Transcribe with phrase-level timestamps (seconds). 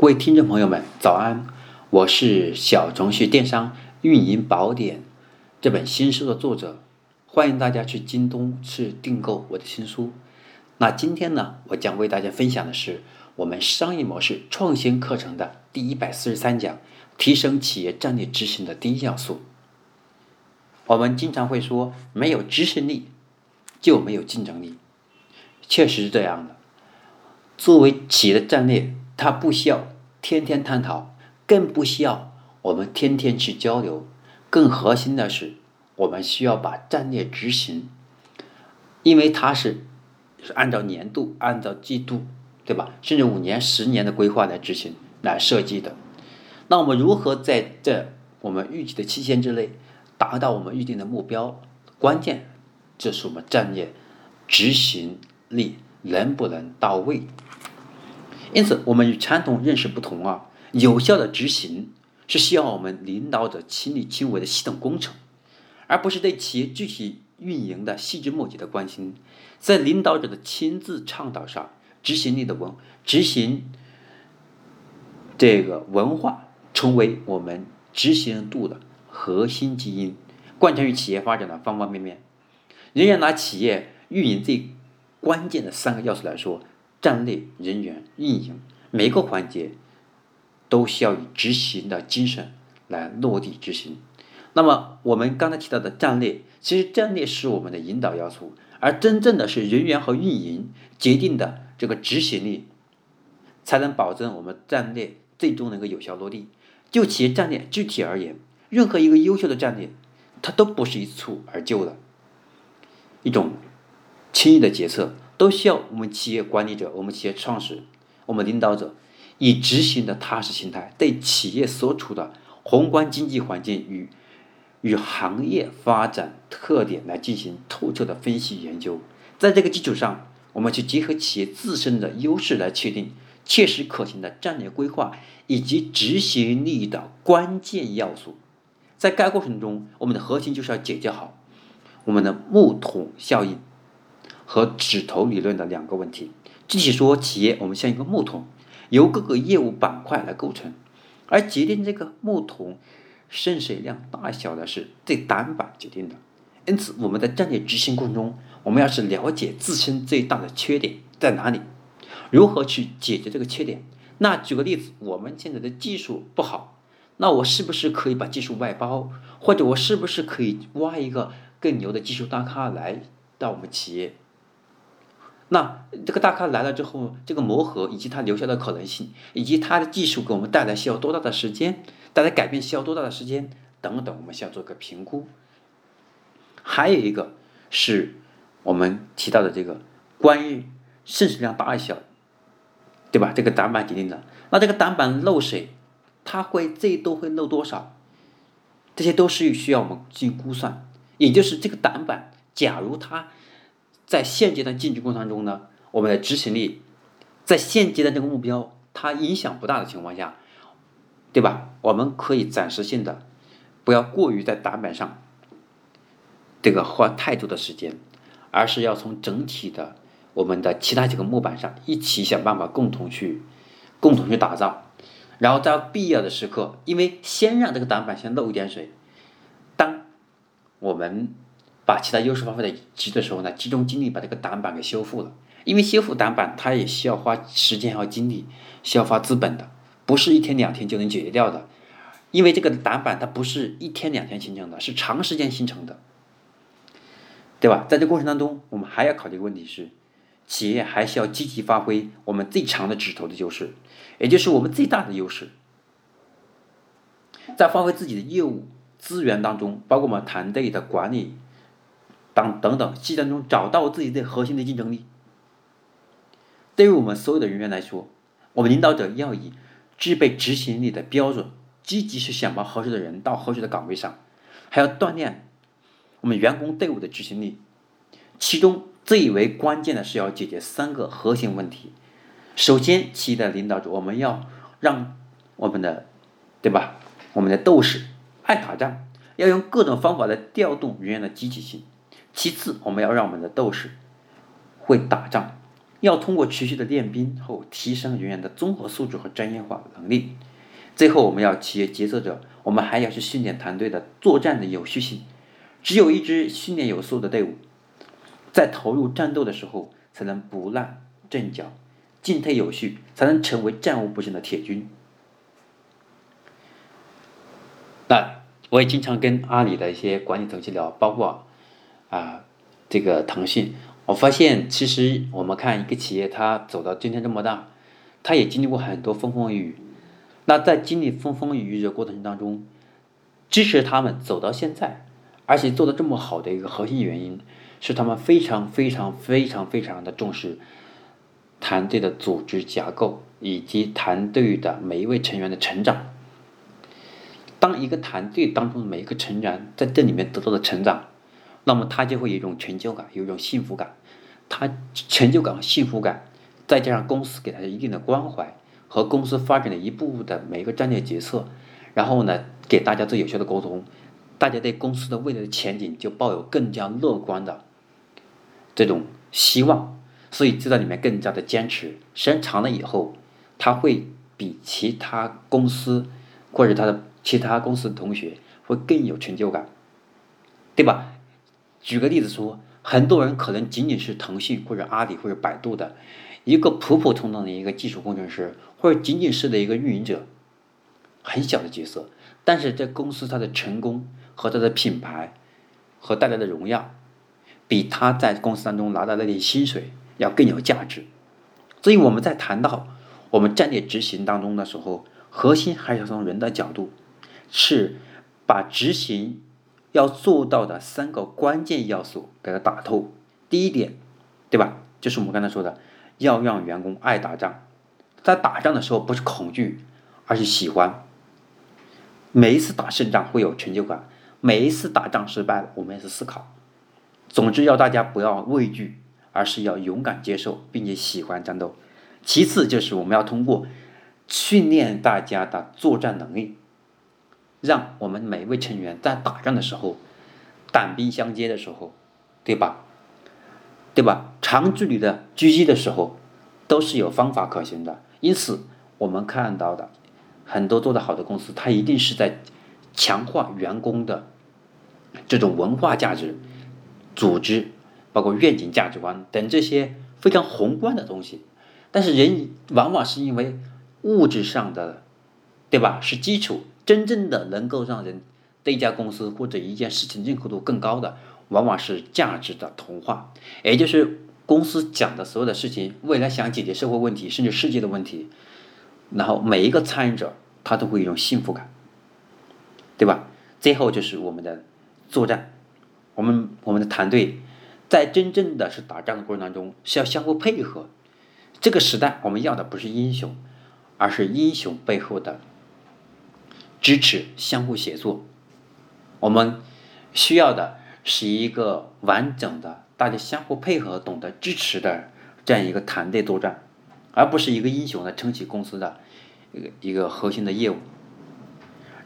[0.00, 1.46] 各位听众朋友们，早安！
[1.90, 5.02] 我是小程序电商运营宝典
[5.60, 6.80] 这本新书的作者，
[7.26, 10.10] 欢迎大家去京东去订购我的新书。
[10.78, 13.02] 那今天呢，我将为大家分享的是
[13.36, 16.78] 我们商业模式创新课程的第一百四十三讲：
[17.18, 19.42] 提升企业战略执行的第一要素。
[20.86, 23.08] 我们经常会说，没有执行力
[23.82, 24.76] 就没有竞争力，
[25.68, 26.56] 确实是这样的。
[27.58, 28.94] 作为企业的战略。
[29.22, 29.86] 它不需要
[30.22, 31.14] 天天探讨，
[31.46, 34.06] 更不需要我们天天去交流。
[34.48, 35.54] 更核心的是，
[35.96, 37.88] 我们需要把战略执行，
[39.02, 39.84] 因为它是
[40.42, 42.26] 是按照年度、按照季度，
[42.64, 42.94] 对吧？
[43.00, 45.94] 甚至五年、十年的规划来执行、来设计的。
[46.68, 49.70] 那我们如何在这我们预计的期限之内
[50.18, 51.60] 达到我们预定的目标？
[51.98, 52.50] 关键
[52.96, 53.92] 就是我们战略
[54.48, 57.22] 执行力能不能到位。
[58.52, 60.46] 因此，我们与传统认识不同啊。
[60.72, 61.92] 有效的执行
[62.28, 65.14] 是需要我们领导者亲力亲为的系统工程，
[65.88, 69.14] 而不是对企业具体运营的细枝末节的关心。
[69.58, 71.70] 在领导者的亲自倡导上，
[72.02, 72.72] 执行力的文
[73.04, 73.64] 执行
[75.36, 80.16] 这个文化成为我们执行度的核心基因，
[80.58, 82.22] 贯穿于企业发展的方方面面。
[82.92, 84.70] 仍然拿企业运营最
[85.20, 86.62] 关键的三个要素来说。
[87.00, 89.72] 战略、人员、运营，每个环节
[90.68, 92.52] 都需要以执行的精神
[92.88, 93.98] 来落地执行。
[94.52, 102.66] 那么，我们刚才提到的战略，其实战略是我们的引导要素，而真正的是人员和运营决定的这个执行力，
[103.64, 106.48] 才能保证我们战略最终能够有效落地。
[106.90, 108.36] 就企业战略具体而言，
[108.68, 109.88] 任何一个优秀的战略，
[110.42, 111.96] 它都不是一蹴而就的
[113.22, 113.52] 一种
[114.32, 115.14] 轻易的决策。
[115.40, 117.82] 都需要我们企业管理者、我们企业创始、
[118.26, 118.94] 我们领导者
[119.38, 124.10] 以执行的踏实心态，对企业所处的宏观经济环境与
[124.82, 129.00] 与行业发展特点来进行透彻的分析研究。
[129.38, 133.14] 在这个基础上，我们去结合企业自身的优势来确定
[133.46, 138.36] 切实可行的战略规划以及执行力的关键要素。
[138.98, 141.38] 在该过程中，我们的核心就是要解决好
[142.04, 143.58] 我们的木桶效应。
[144.52, 146.32] 和指头理论的两个问题，
[146.66, 148.48] 具体说，企业我们像一个木桶，
[148.88, 150.74] 由各个业务板块来构成，
[151.28, 152.76] 而决定这个木桶
[153.28, 156.16] 渗水量大小的是最单板决定的。
[156.66, 161.60] 因此，我们在战略执行过程中，我们要是了解自身最大的缺点在哪里，
[162.32, 163.84] 如何去解决这个缺点。
[164.18, 166.76] 那举个例子，我们现在的技术不好，
[167.18, 171.30] 那我是不是可以把技术外包，或者我是不是可以挖一个
[171.60, 173.00] 更牛的技术大咖来
[173.38, 174.14] 到我们企业？
[175.52, 183.50] 那这个大咖来了之后，这个磨合以及他留下的可能性，以及他的技术给我们带来需要多大的时间，带来改变需要多大的时间
[183.80, 185.26] 等等，我们需要做个评估。
[186.62, 187.32] 还有一个
[187.68, 188.14] 是
[188.62, 189.80] 我们提到的这个
[190.18, 190.66] 关于
[191.04, 191.98] 渗水量大小，
[193.10, 193.32] 对吧？
[193.34, 194.22] 这个挡板决定的。
[194.50, 195.70] 那这个挡板漏水，
[196.24, 197.96] 它会最多会漏多少？
[198.94, 200.86] 这些都是需要我们进行估算。
[201.18, 203.26] 也就是这个挡板，假如它。
[204.10, 206.82] 在现阶段进军过程当中呢，我们的执行力
[207.44, 210.34] 在现阶段这个目标它影响不大的情况下，
[211.32, 211.68] 对吧？
[211.80, 213.22] 我们可以暂时性的
[213.84, 215.18] 不要过于在挡板上
[216.60, 218.00] 这个花太多的时间，
[218.50, 219.94] 而是要从整体的
[220.34, 223.40] 我们的其他几个木板上一起想办法共同去
[224.00, 224.90] 共同去打造，
[225.38, 228.90] 然后在必要的时刻，因为先让这个挡板先漏一点水，
[229.76, 230.00] 当
[230.80, 231.32] 我们。
[231.90, 235.32] 把其他优势发挥在极的时候呢，集中精力把这个挡板给修复了。
[235.64, 238.46] 因为修复挡板，它也需要花时间和精力，
[238.84, 239.68] 需要花资本的，
[240.06, 241.66] 不是一天两天就能解决掉的。
[242.30, 245.98] 因为这个挡板它不是一天两天形成的，是长时间形成的，
[247.58, 247.86] 对吧？
[247.88, 249.90] 在这过程当中，我们还要考虑一个问题是，
[250.46, 253.70] 企业还需要积极发挥我们最长的指头的优势，
[254.20, 255.48] 也就是我们最大的优势，
[257.58, 261.34] 在发挥自己的业务资源当中，包括我们团队的管理。
[262.42, 265.04] 当等等，细当中找到自己最核心的竞争力。
[266.76, 268.08] 对于我们所有的人员来说，
[268.54, 269.52] 我们领导者要以
[269.98, 271.50] 具备执行力的标准，
[271.82, 274.18] 积极去选拔合适的人到合适的岗位上，
[274.70, 275.46] 还要锻炼
[276.22, 277.58] 我们员工队伍的执行力。
[278.38, 281.92] 其中最为关键的是要解决三个核心问题。
[282.56, 284.46] 首先，企业的领导者，我们要
[284.80, 285.16] 让
[285.56, 286.06] 我们的，
[286.62, 286.96] 对吧？
[287.34, 288.06] 我们的斗士
[288.44, 289.06] 爱打仗，
[289.36, 291.82] 要用各种方法来调动人员的积极性。
[292.32, 293.90] 其次，我们要让我们的斗士
[294.78, 295.58] 会打仗，
[296.00, 300.36] 要通过持续的练兵后，提升人员的综合素质和专业化能力。
[300.96, 305.22] 最后，我们要企业决策者，我们还要去训练团队的作战的有序性。
[305.82, 307.56] 只有一支训练有素的队伍，
[308.52, 311.72] 在投入战斗的时候，才能不乱阵脚，
[312.20, 314.88] 进退有序，才能成为战无不胜的铁军。
[318.08, 321.46] 那我也经常跟阿里的一些管理层去聊，包括
[322.10, 322.44] 啊
[322.88, 323.74] 这个腾讯，
[324.06, 327.68] 我发现其实我们看一个企业，它走到今天这么大，
[328.22, 329.76] 它也经历过很多风风雨雨。
[330.44, 332.64] 那在经历风风雨雨的过程当中，
[333.48, 335.06] 支持他们走到现在。
[335.46, 337.40] 而且做的这么好的一个核心原因，
[337.80, 340.60] 是他们非常非常非常非常的重视
[341.60, 346.06] 团队的组织架构以及团队的每一位成员的成长。
[347.58, 351.06] 当一个团队当中的每一个成员在这里面得到了成长，
[351.64, 353.94] 那么他就会有一种成就感，有一种幸福感。
[354.48, 356.24] 他成就感和幸福感，
[356.66, 358.56] 再加上公司给他一定的关怀
[358.88, 361.46] 和公司发展的一步步的每一个战略决策，
[361.94, 363.84] 然后呢，给大家做有效的沟通。
[364.38, 367.62] 大家对公司的未来的前景就抱有更加乐观的
[368.74, 371.98] 这种希望，所以就在里面更加的坚持。
[372.14, 373.14] 时间长了以后，
[373.58, 376.06] 他会比其他公司
[376.50, 379.68] 或者他的其他公司的同学会更有成就感，
[380.74, 381.12] 对吧？
[381.82, 385.96] 举个例子说，很多人可能仅仅是腾讯或者阿里或者百度的
[386.44, 390.26] 一个普普通通的一个技术工程师，或者仅仅是的一个运营者，
[391.22, 392.10] 很小的角色，
[392.44, 394.06] 但是在公司它的成功。
[394.32, 395.34] 和他的品牌
[395.98, 396.94] 和带来的荣耀，
[397.68, 401.04] 比他在公司当中拿到那点薪水要更有价值。
[401.82, 402.88] 所以我们在谈到
[403.28, 406.90] 我们战略执行当中的时候，核心还是要从人的角度，
[407.50, 407.96] 是
[408.46, 409.42] 把执行
[409.92, 413.12] 要做到的三个关键要素给它打透。
[413.48, 413.94] 第一点，
[414.48, 414.76] 对吧？
[415.00, 415.78] 就是我们刚才说的，
[416.18, 417.62] 要让员工爱打仗，
[418.22, 419.80] 在打仗的时候不是恐惧，
[420.26, 421.02] 而是喜欢。
[422.32, 424.08] 每一次打胜仗会有成就感。
[424.40, 426.54] 每一次打仗失败了，我们也是思考。
[427.28, 428.98] 总之，要大家不要畏惧，
[429.32, 431.74] 而是要勇敢接受，并且喜欢战斗。
[432.22, 433.66] 其次，就是我们要通过
[434.28, 436.56] 训练大家的作战能力，
[437.60, 439.96] 让我们每一位成员在打仗的时候，
[440.72, 441.92] 短兵相接的时候，
[442.44, 442.84] 对吧？
[443.94, 444.32] 对吧？
[444.40, 446.16] 长距离的狙击的时候，
[446.66, 448.02] 都是有方法可行的。
[448.20, 448.60] 因此，
[448.98, 449.90] 我们看到的
[450.44, 452.38] 很多做得好的公司，它一定是在。
[452.92, 454.26] 强化员工的
[455.28, 456.36] 这种文化价值、
[457.14, 457.68] 组织，
[458.12, 461.40] 包括愿景、价值观等这些非常宏观的东西。
[461.92, 463.56] 但是人往往是因为
[464.02, 465.02] 物质上的，
[465.70, 466.00] 对吧？
[466.02, 468.20] 是基础，真正的能够让人
[468.62, 471.16] 对一家公司或者一件事情认可度更高的，
[471.48, 473.32] 往往是价值的同化，
[473.62, 478.28] 也就是公司讲的所有的事情，未来想解决社会问题，甚至世界的问题，
[479.10, 480.34] 然后每一个参与者
[480.64, 481.72] 他都会有一种幸福感。
[482.98, 483.28] 对吧？
[483.62, 484.62] 最后就是我们的
[485.08, 485.54] 作战，
[486.16, 487.38] 我们我们的团队
[487.88, 490.86] 在真正的是打仗的过程当中是要相互配合。
[491.62, 493.34] 这个时代我们要的不是英雄，
[493.96, 495.40] 而是英雄背后的
[496.80, 498.24] 支持、相互协作。
[499.20, 499.60] 我们
[500.12, 505.10] 需要的是一个完整的、大家相互配合、懂得支持的
[505.44, 506.62] 这样一个团队作战，
[507.12, 508.98] 而不是一个英雄来撑起公司的
[509.52, 510.76] 一个一个核心的业务。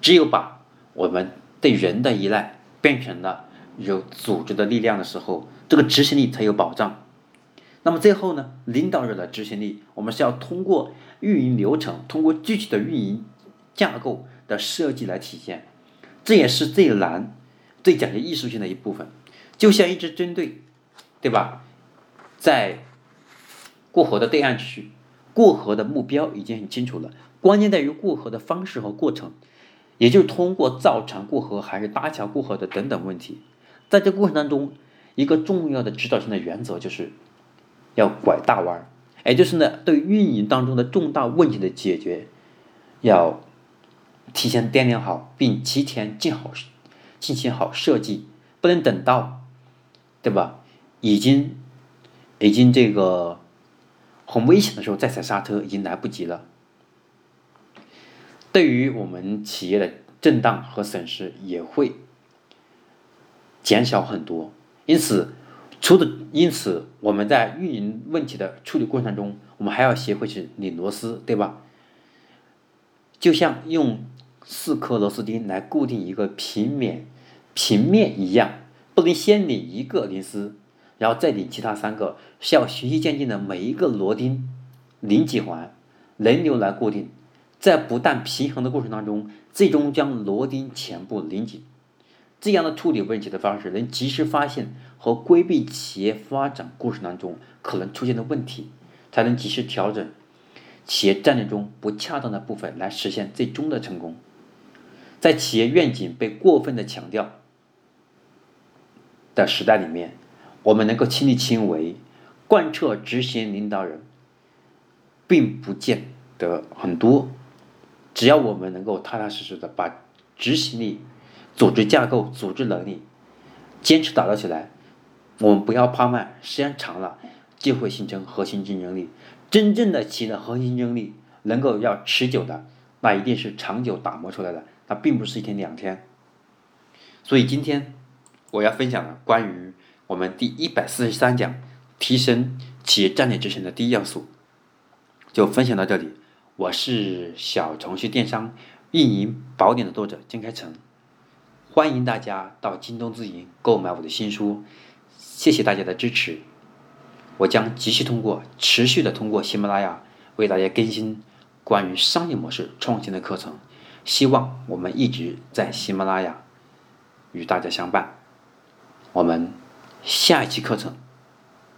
[0.00, 0.62] 只有把
[0.94, 3.44] 我们对人的依赖变成了
[3.78, 7.04] 有组织的力量的时候，这个执行力才有保障。
[7.84, 13.24] 那么最后呢，领导者的执行力，我们是要通过运营流程，通过具体的运营
[13.74, 15.66] 架构的设计来体现。
[16.24, 17.36] 这也是最难、
[17.82, 19.08] 最讲究艺术性的一部分。
[19.56, 20.62] 就像一支军队，
[21.20, 21.62] 对吧？
[22.38, 22.84] 在
[23.90, 24.90] 过河的对岸区，
[25.34, 29.32] 过河的目标已经很清楚了，关键在于过河的方式和过程。
[29.98, 33.38] 也就是通过造船过河还是搭桥过河的等等问题，
[33.88, 34.72] 在这过程当中，
[35.14, 37.12] 一个重要的指导性的原则就是
[37.94, 38.86] 要拐大弯儿，
[39.24, 42.26] 也就是呢，对运营当中的重大问题的解决，
[43.02, 43.40] 要
[44.32, 46.52] 提前掂量好，并提前进好
[47.20, 48.26] 进行好设计，
[48.60, 49.42] 不能等到，
[50.22, 50.60] 对吧？
[51.00, 51.56] 已经
[52.38, 53.40] 已经这个
[54.26, 56.44] 很危险的时候再踩刹车，已经来不及了。
[58.52, 61.92] 对于我们企业的震荡和损失也会
[63.62, 64.52] 减少很多，
[64.86, 65.32] 因此，
[65.80, 71.58] 除了因此，我们在运营问题的处理过程中，我们还要学会去拧螺丝，对吧？
[73.22, 74.00] 就像用
[74.44, 77.06] 四颗螺丝钉来固定一个平面
[77.54, 78.54] 平面一样，
[78.96, 80.56] 不能先拧一个螺丝，
[80.98, 84.48] 然后再拧其他三个需要循序渐进的每一个螺钉、
[84.98, 85.72] 拧几环
[86.16, 87.10] 轮流来固定，
[87.60, 91.62] 在不断平衡的过程当中，最终将螺钉全部拧紧。
[92.40, 98.70] 这样的处理问题的方式，能及时发现和规避企业发展过程当中可能出现的问题，
[99.12, 100.10] 才能及时调整
[100.86, 104.16] 企业战略中不恰当的部分，来实现最终的成功。
[105.20, 107.32] 在企业愿景被过分的强调
[109.34, 110.16] 的时代里面。
[110.64, 111.96] 我们能够亲力亲为
[112.46, 114.00] 贯彻执行领导人，
[115.26, 116.04] 并不见
[116.38, 117.28] 得很多。
[118.14, 120.04] 只要我们能够踏踏实实的把
[120.36, 121.00] 执行力、
[121.56, 123.02] 组织架构、组织能力
[123.82, 124.70] 坚持打造起来，
[125.40, 127.18] 我们不要怕慢，时间长了
[127.58, 129.08] 就会形成核心竞争力。
[129.52, 132.66] 真正的企业的核心竞争力能够要持久的，
[133.02, 136.08] 那一定是长久打磨出来的，那并不是一天两天。
[137.22, 137.92] 所以今天
[138.50, 139.74] 我要分享的关于。
[140.08, 141.54] 我们第一百四十三讲，
[141.98, 144.26] 提升企业战略执行的第一要素，
[145.32, 146.12] 就分享到这里。
[146.56, 148.54] 我是小程序电商
[148.90, 150.74] 运营宝典的作者金开成，
[151.70, 154.64] 欢迎大家到京东自营购买我的新书。
[155.16, 156.40] 谢谢大家的支持，
[157.42, 160.02] 我将继续通过持续的通过喜马拉雅
[160.36, 161.22] 为大家更新
[161.62, 163.58] 关于商业模式创新的课程。
[164.04, 166.42] 希望我们一直在喜马拉雅
[167.32, 168.14] 与大家相伴。
[169.12, 169.52] 我们。
[170.04, 170.96] 下一期课程，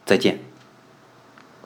[0.07, 0.39] 再见。